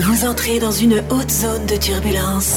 [0.00, 2.54] Vous entrez dans une haute zone de turbulence.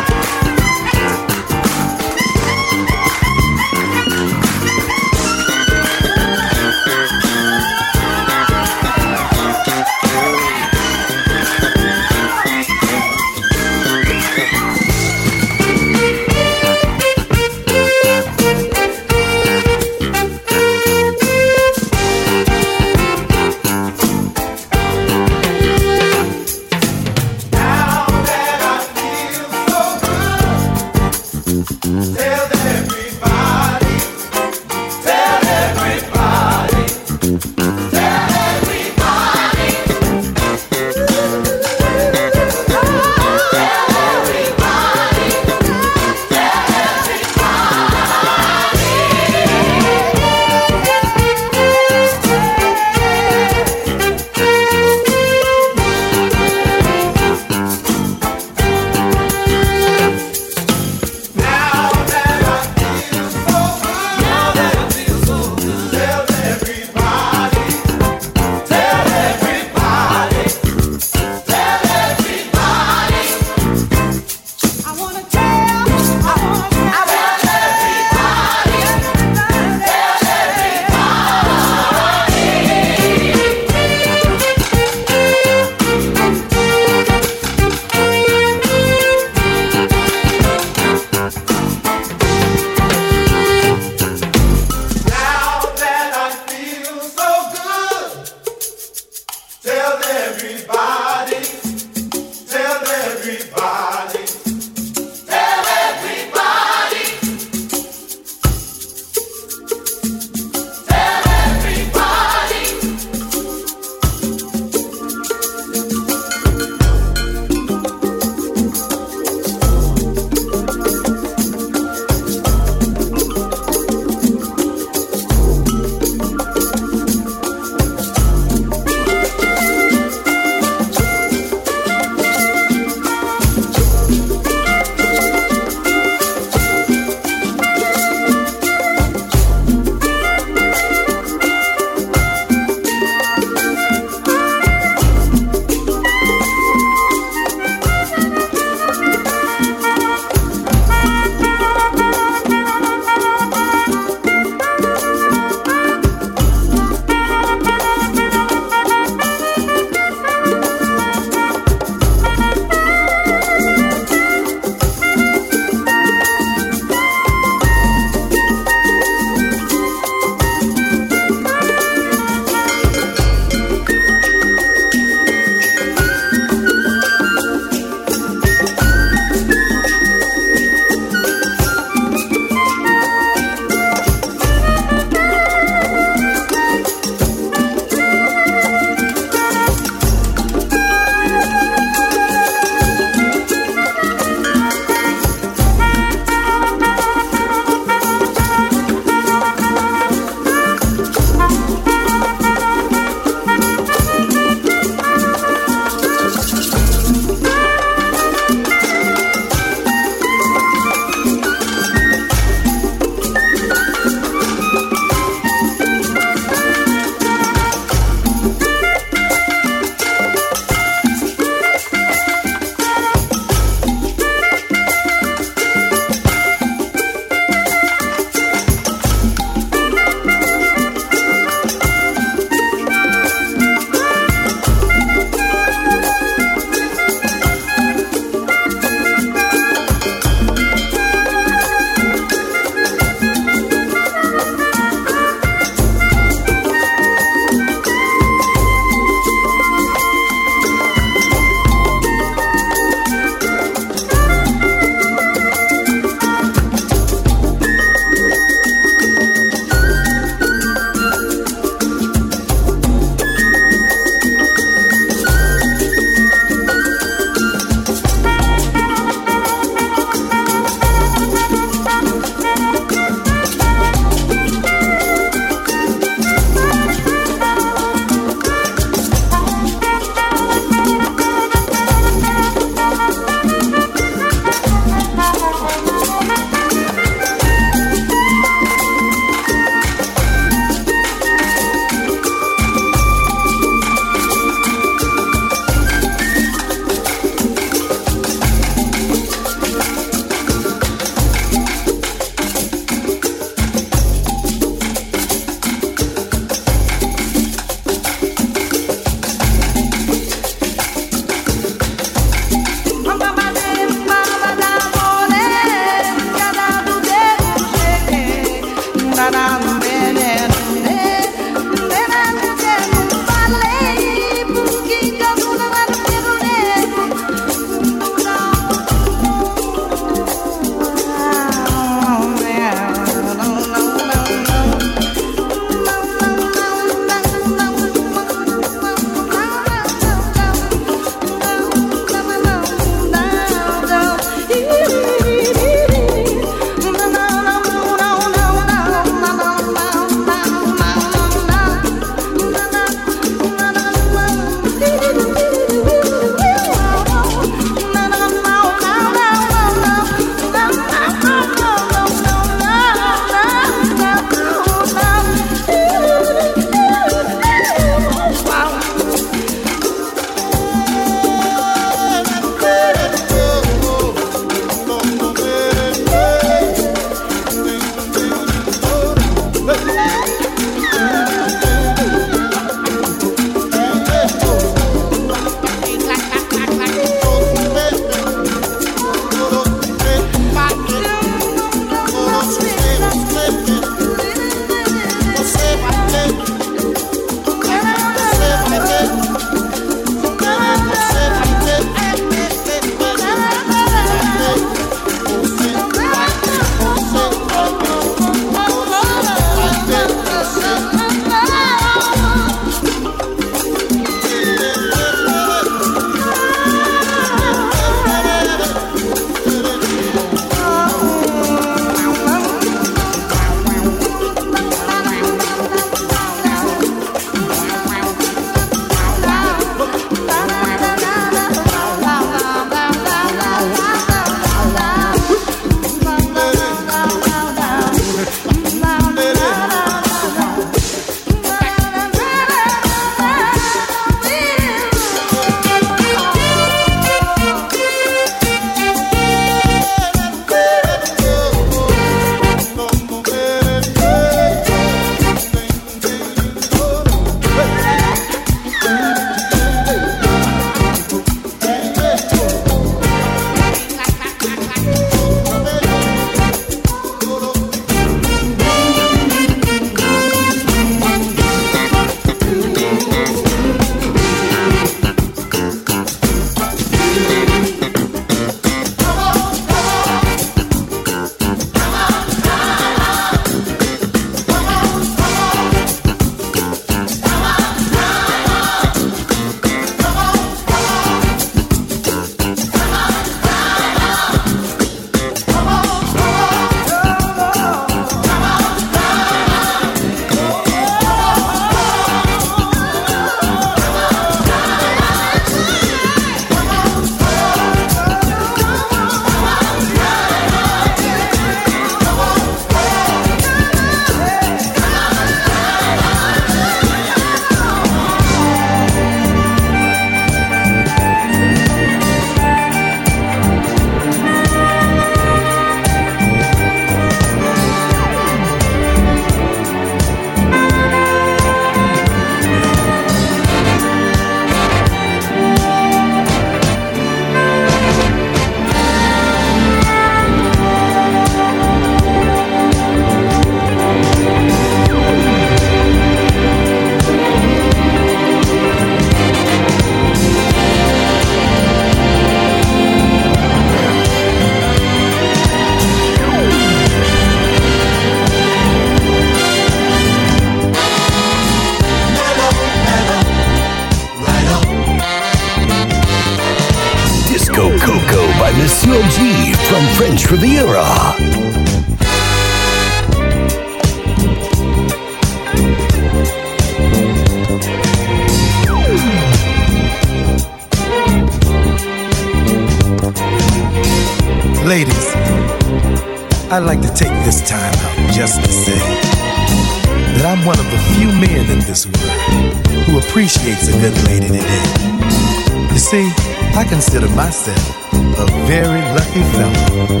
[596.70, 600.00] consider myself a very lucky fellow.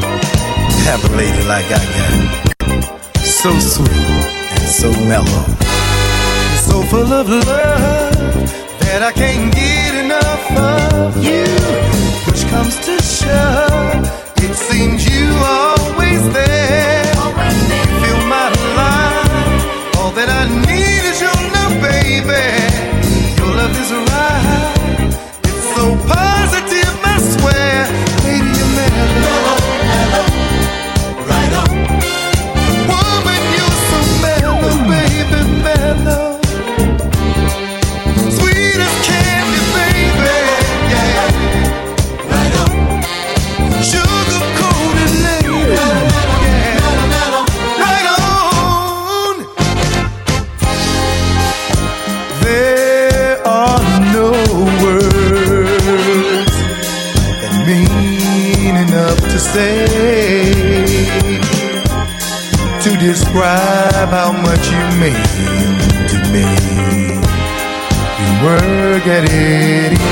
[0.86, 3.18] Have a lady like I got.
[3.18, 3.90] So sweet
[4.54, 5.44] and so mellow.
[6.66, 8.50] So full of love
[8.82, 11.44] that I can't get enough of you.
[12.26, 13.66] Which comes to show,
[14.36, 16.59] it seems you always there.
[69.00, 70.09] forgetting.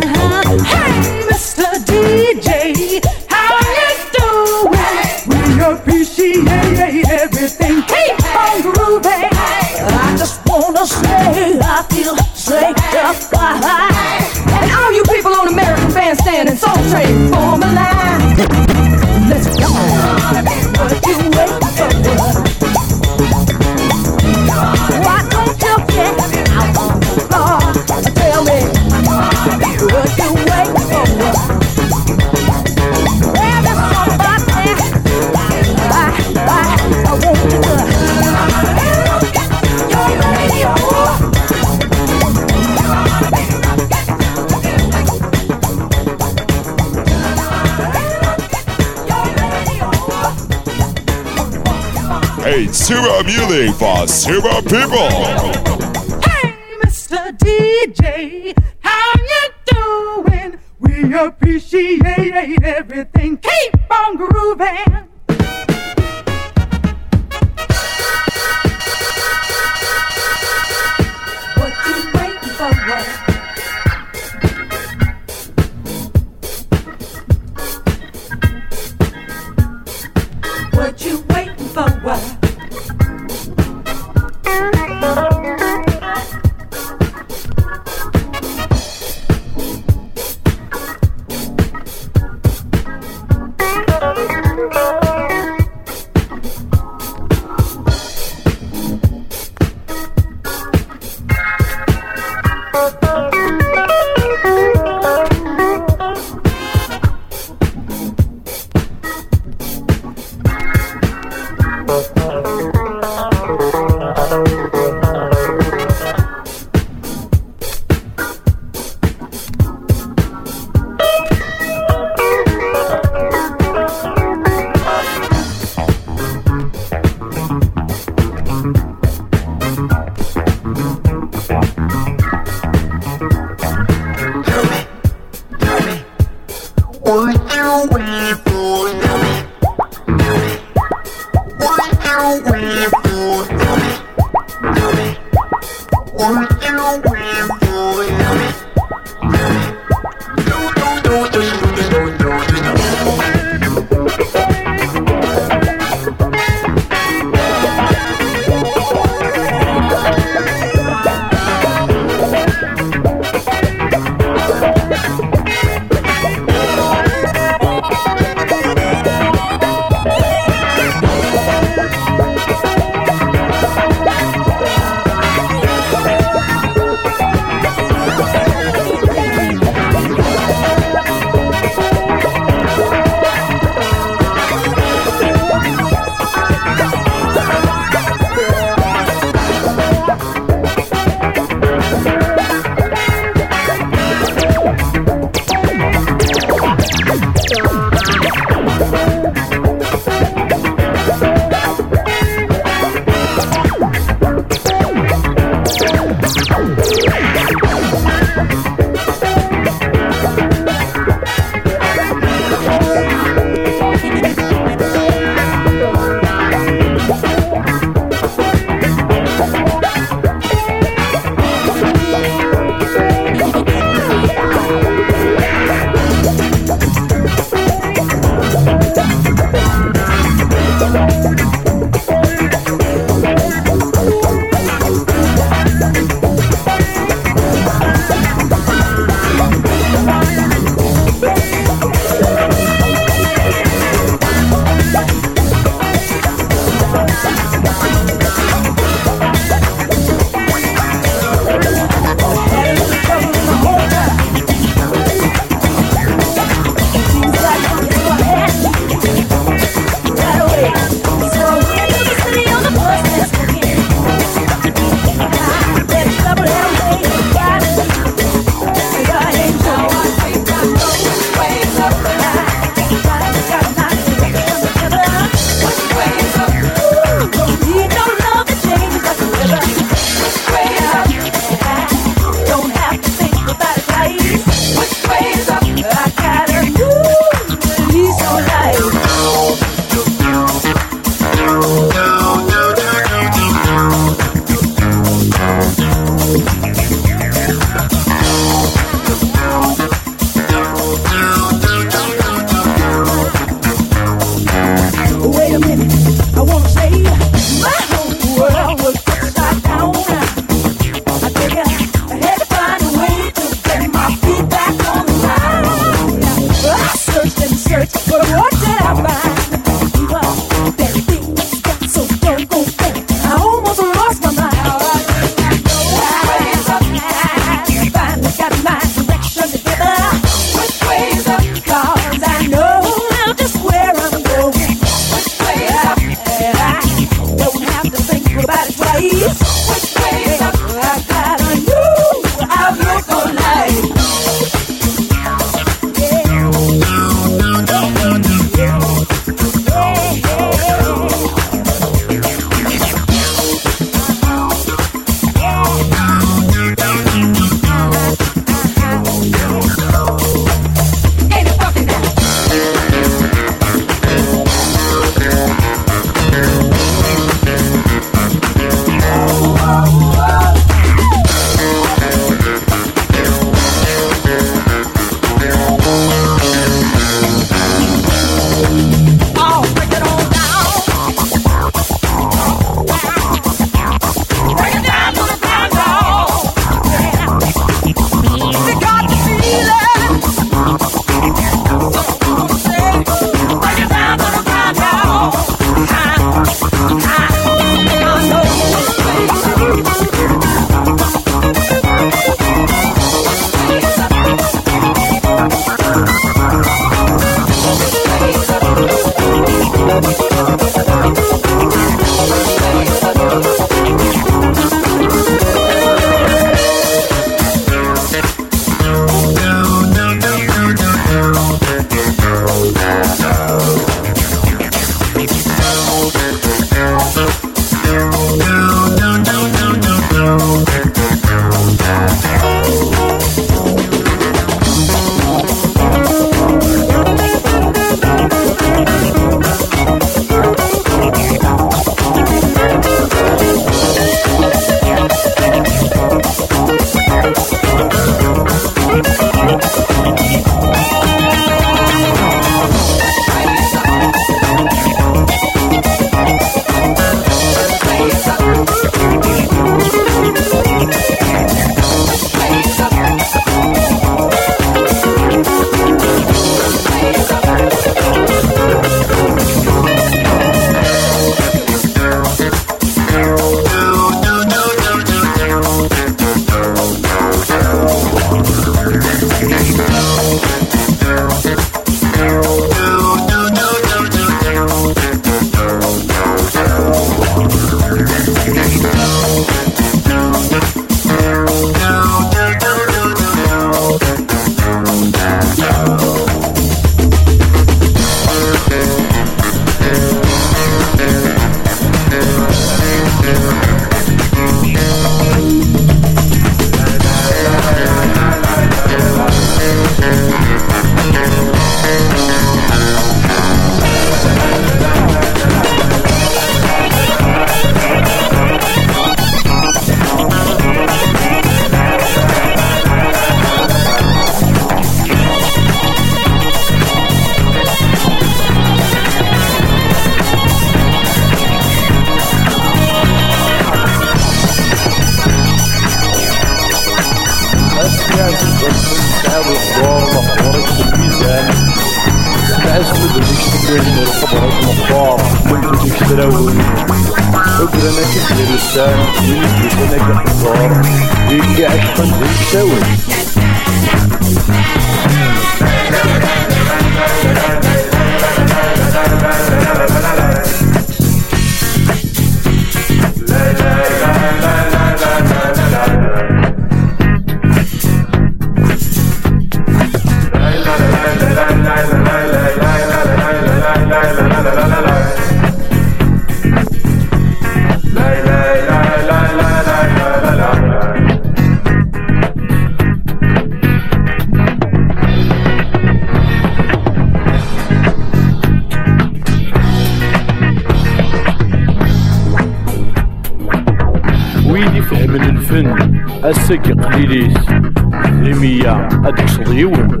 [599.08, 600.00] هاديك صديون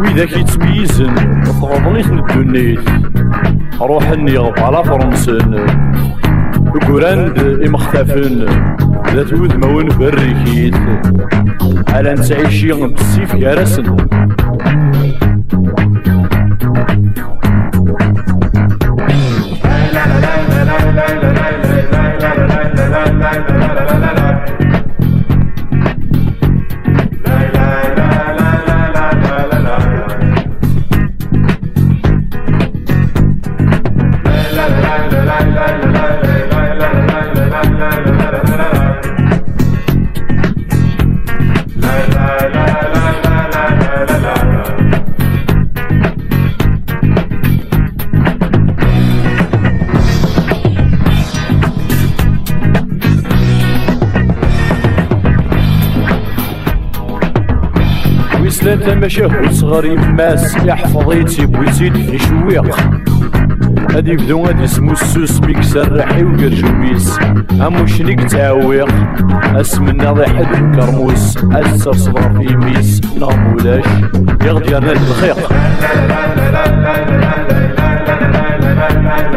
[0.00, 1.14] وإذا يتميزن
[1.44, 2.78] تغضنيت الدنيس
[3.80, 5.66] روح النيغ على فرنسن.
[6.88, 8.46] قراند إمختفن
[9.14, 10.74] ذات وذمون بريكيت
[11.88, 13.96] على نتعيشي بالسيف يارسن
[58.80, 62.76] زاد تماشاه صغار يماس يحفظ يتسيب ويزيد يشويق
[63.90, 67.18] هادي يبدو غادي اسمو السوس ميك سرحي وقرجويس
[67.66, 68.88] أمو شنيك تعويق؟
[69.54, 71.36] أسمنا ضي حد كرموس.
[71.52, 73.00] أسر صدر في ميس.
[73.20, 73.84] نغم ولاش؟
[74.44, 75.52] يغدي الخيق
[78.80, 79.29] نسن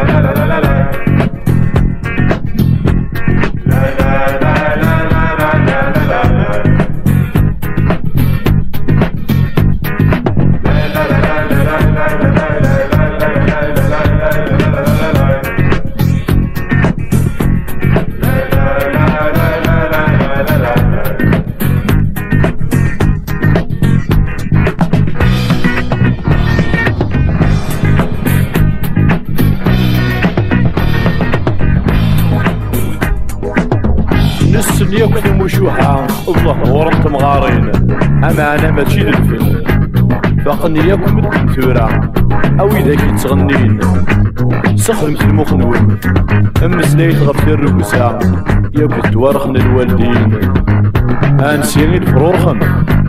[38.40, 39.64] أنا ماشي للفن
[40.46, 42.12] باقني ياك مدن ثورة
[42.60, 43.80] أو اذا كي تغنين
[44.76, 45.98] سخرمت المخنون
[46.64, 48.20] امسنيت غف الرقسة
[48.76, 50.40] ياك توارخن الوالدين.
[51.40, 53.03] أنسيني Ladies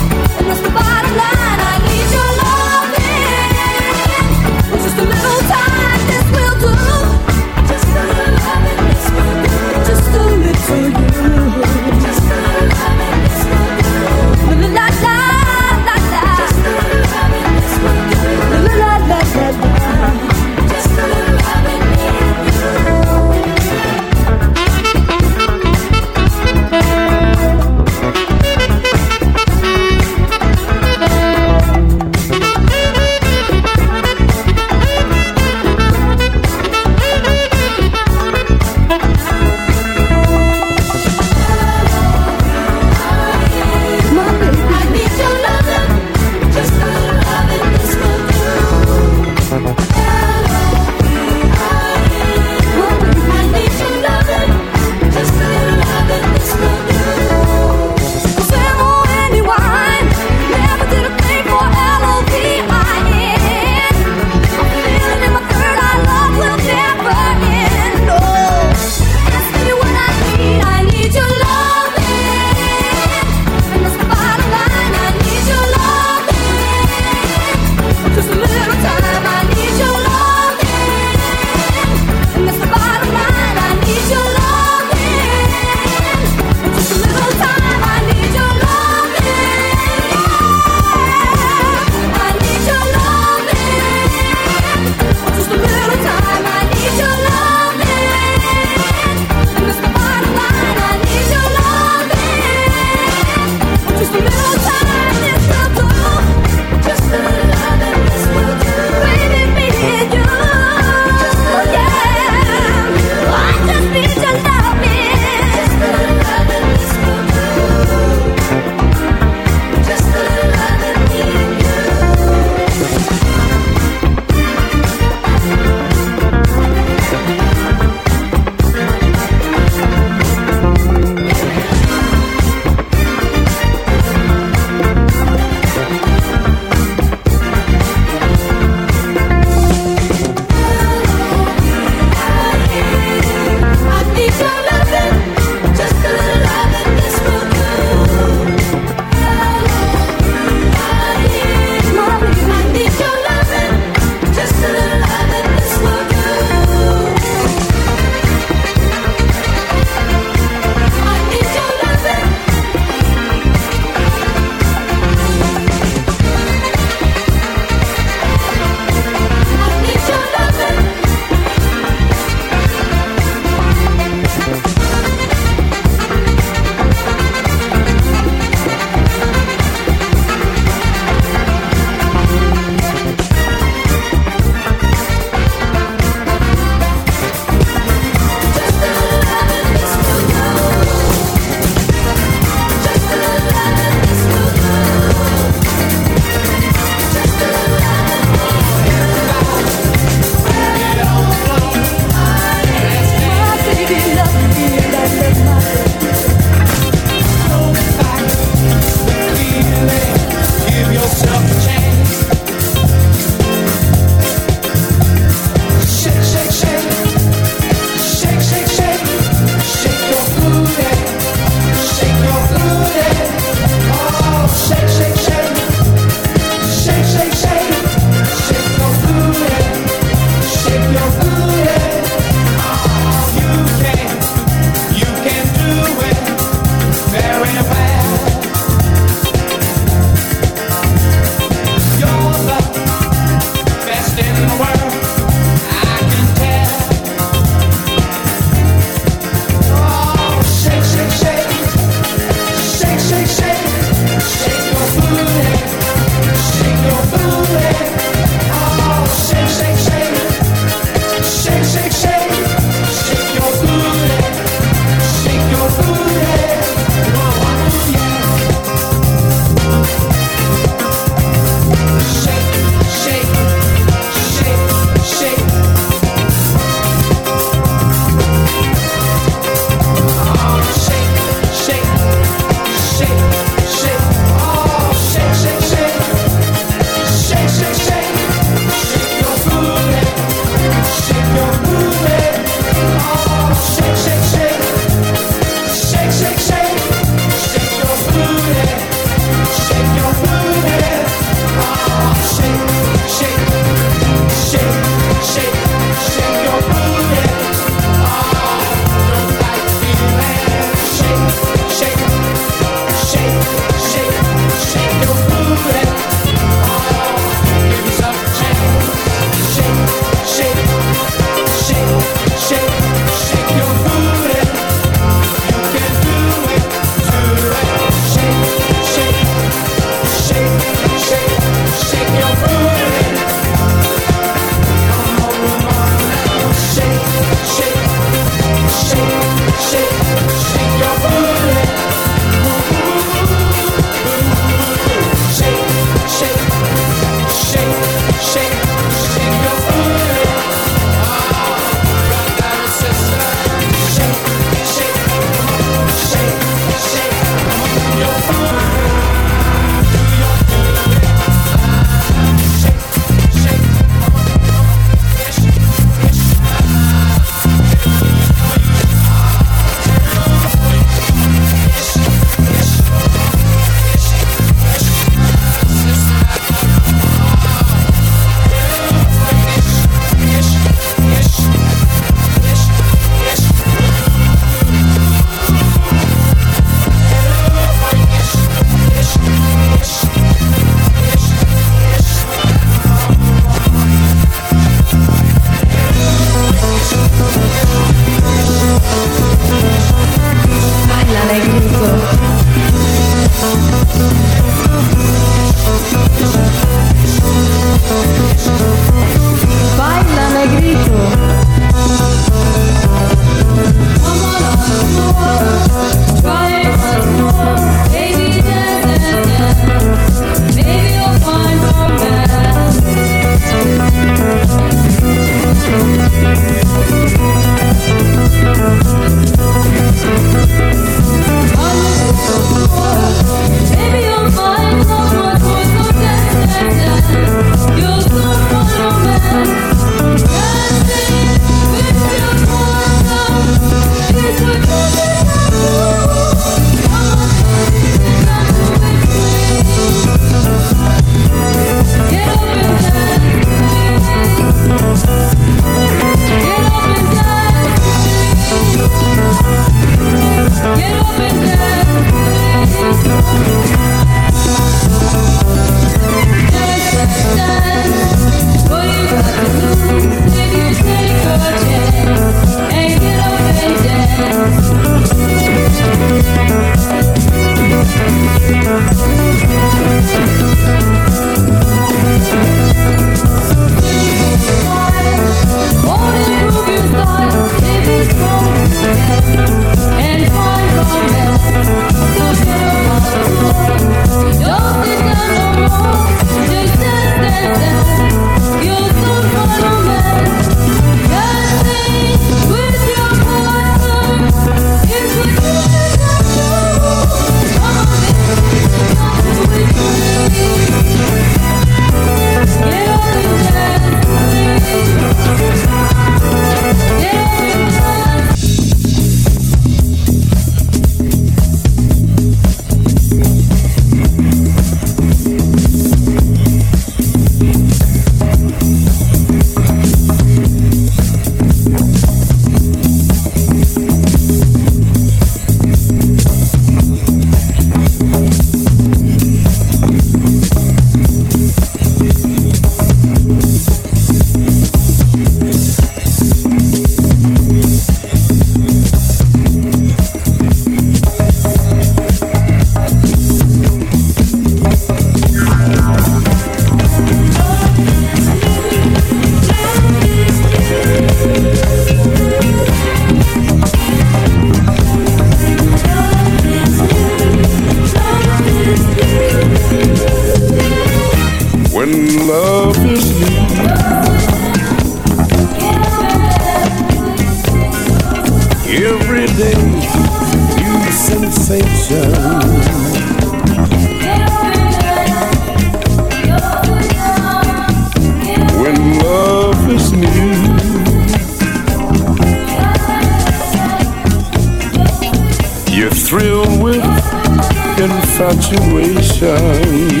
[598.51, 600.00] situation.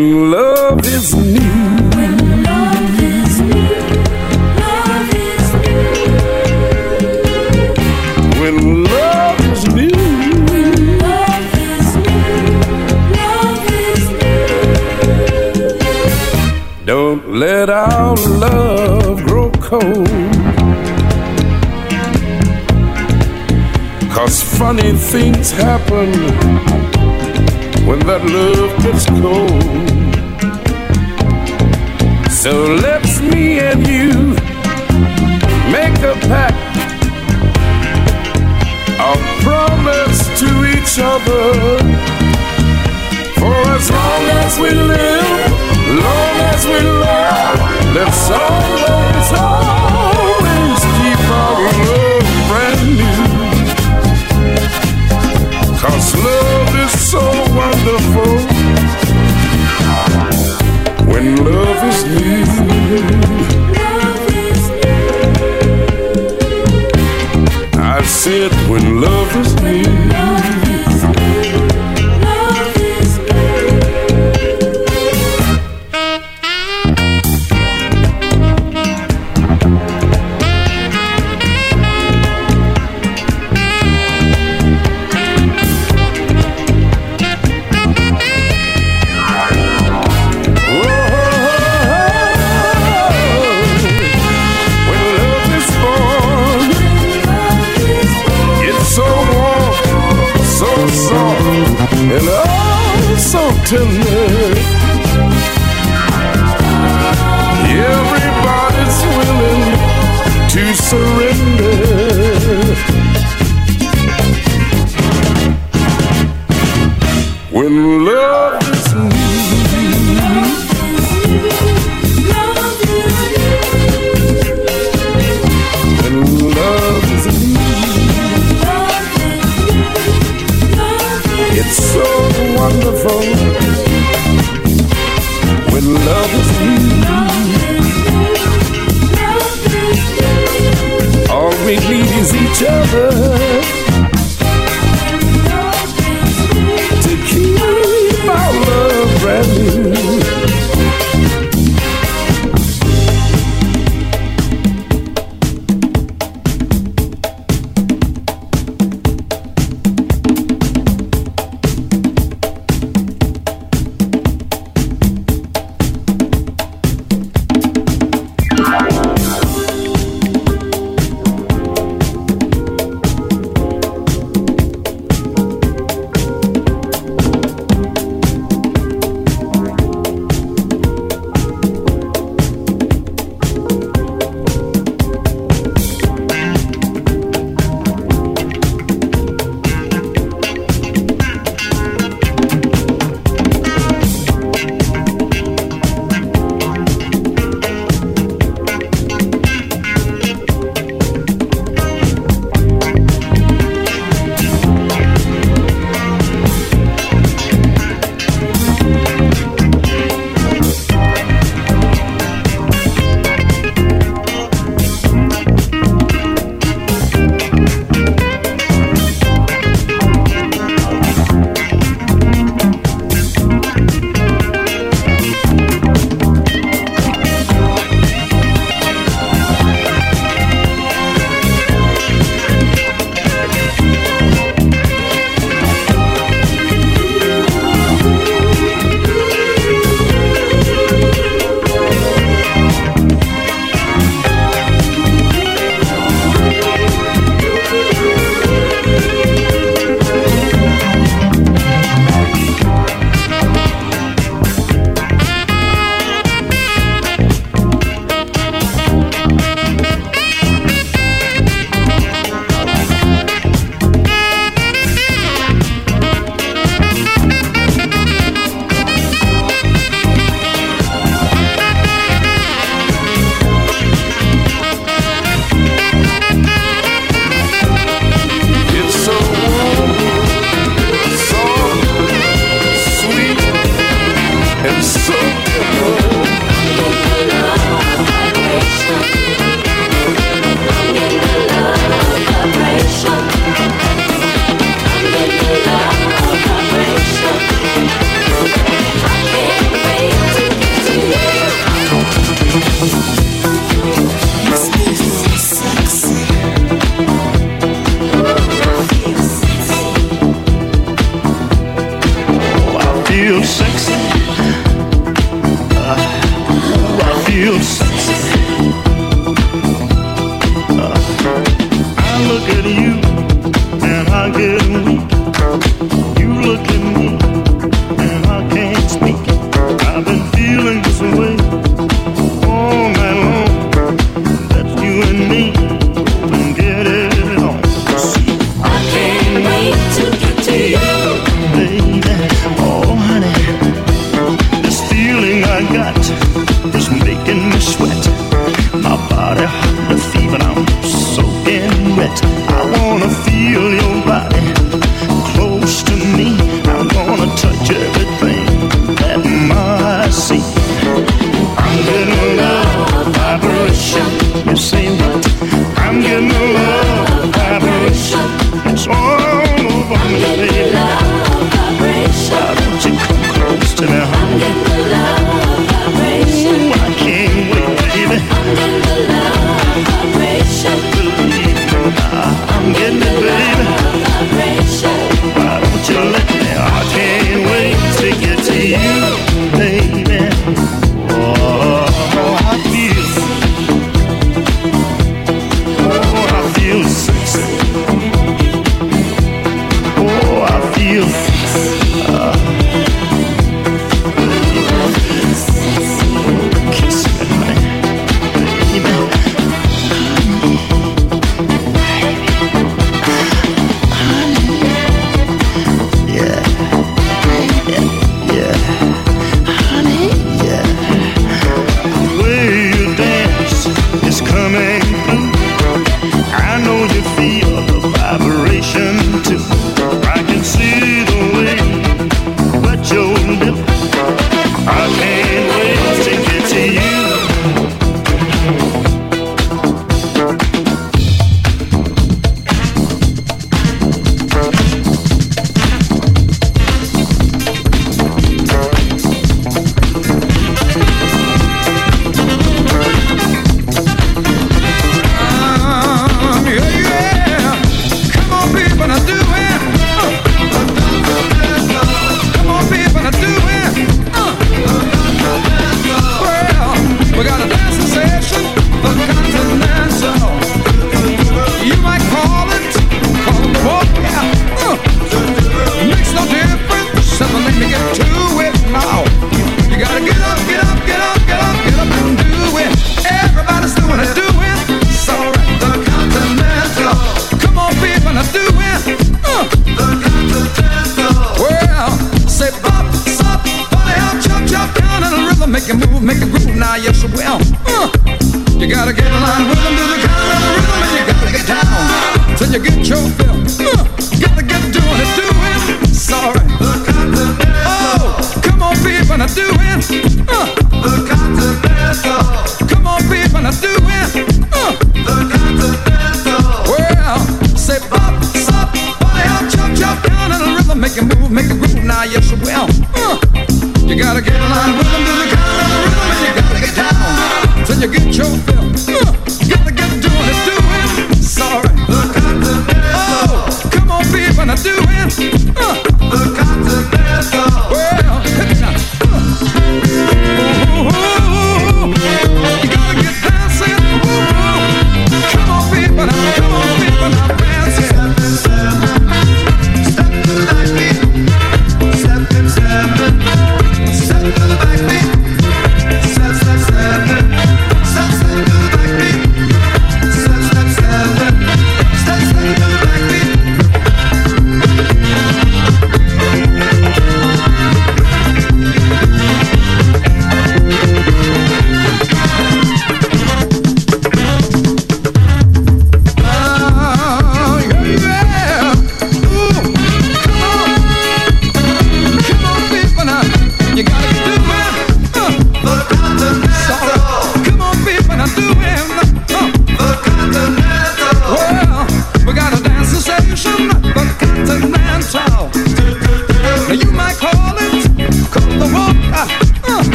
[0.00, 1.40] When love is new.
[1.94, 3.76] When love is new.
[4.56, 5.92] Love is new.
[8.40, 9.92] When love is new.
[11.04, 12.40] Love is new.
[13.20, 14.46] Love is new.
[16.86, 20.08] Don't let our love grow cold.
[24.14, 26.39] Cause funny things happen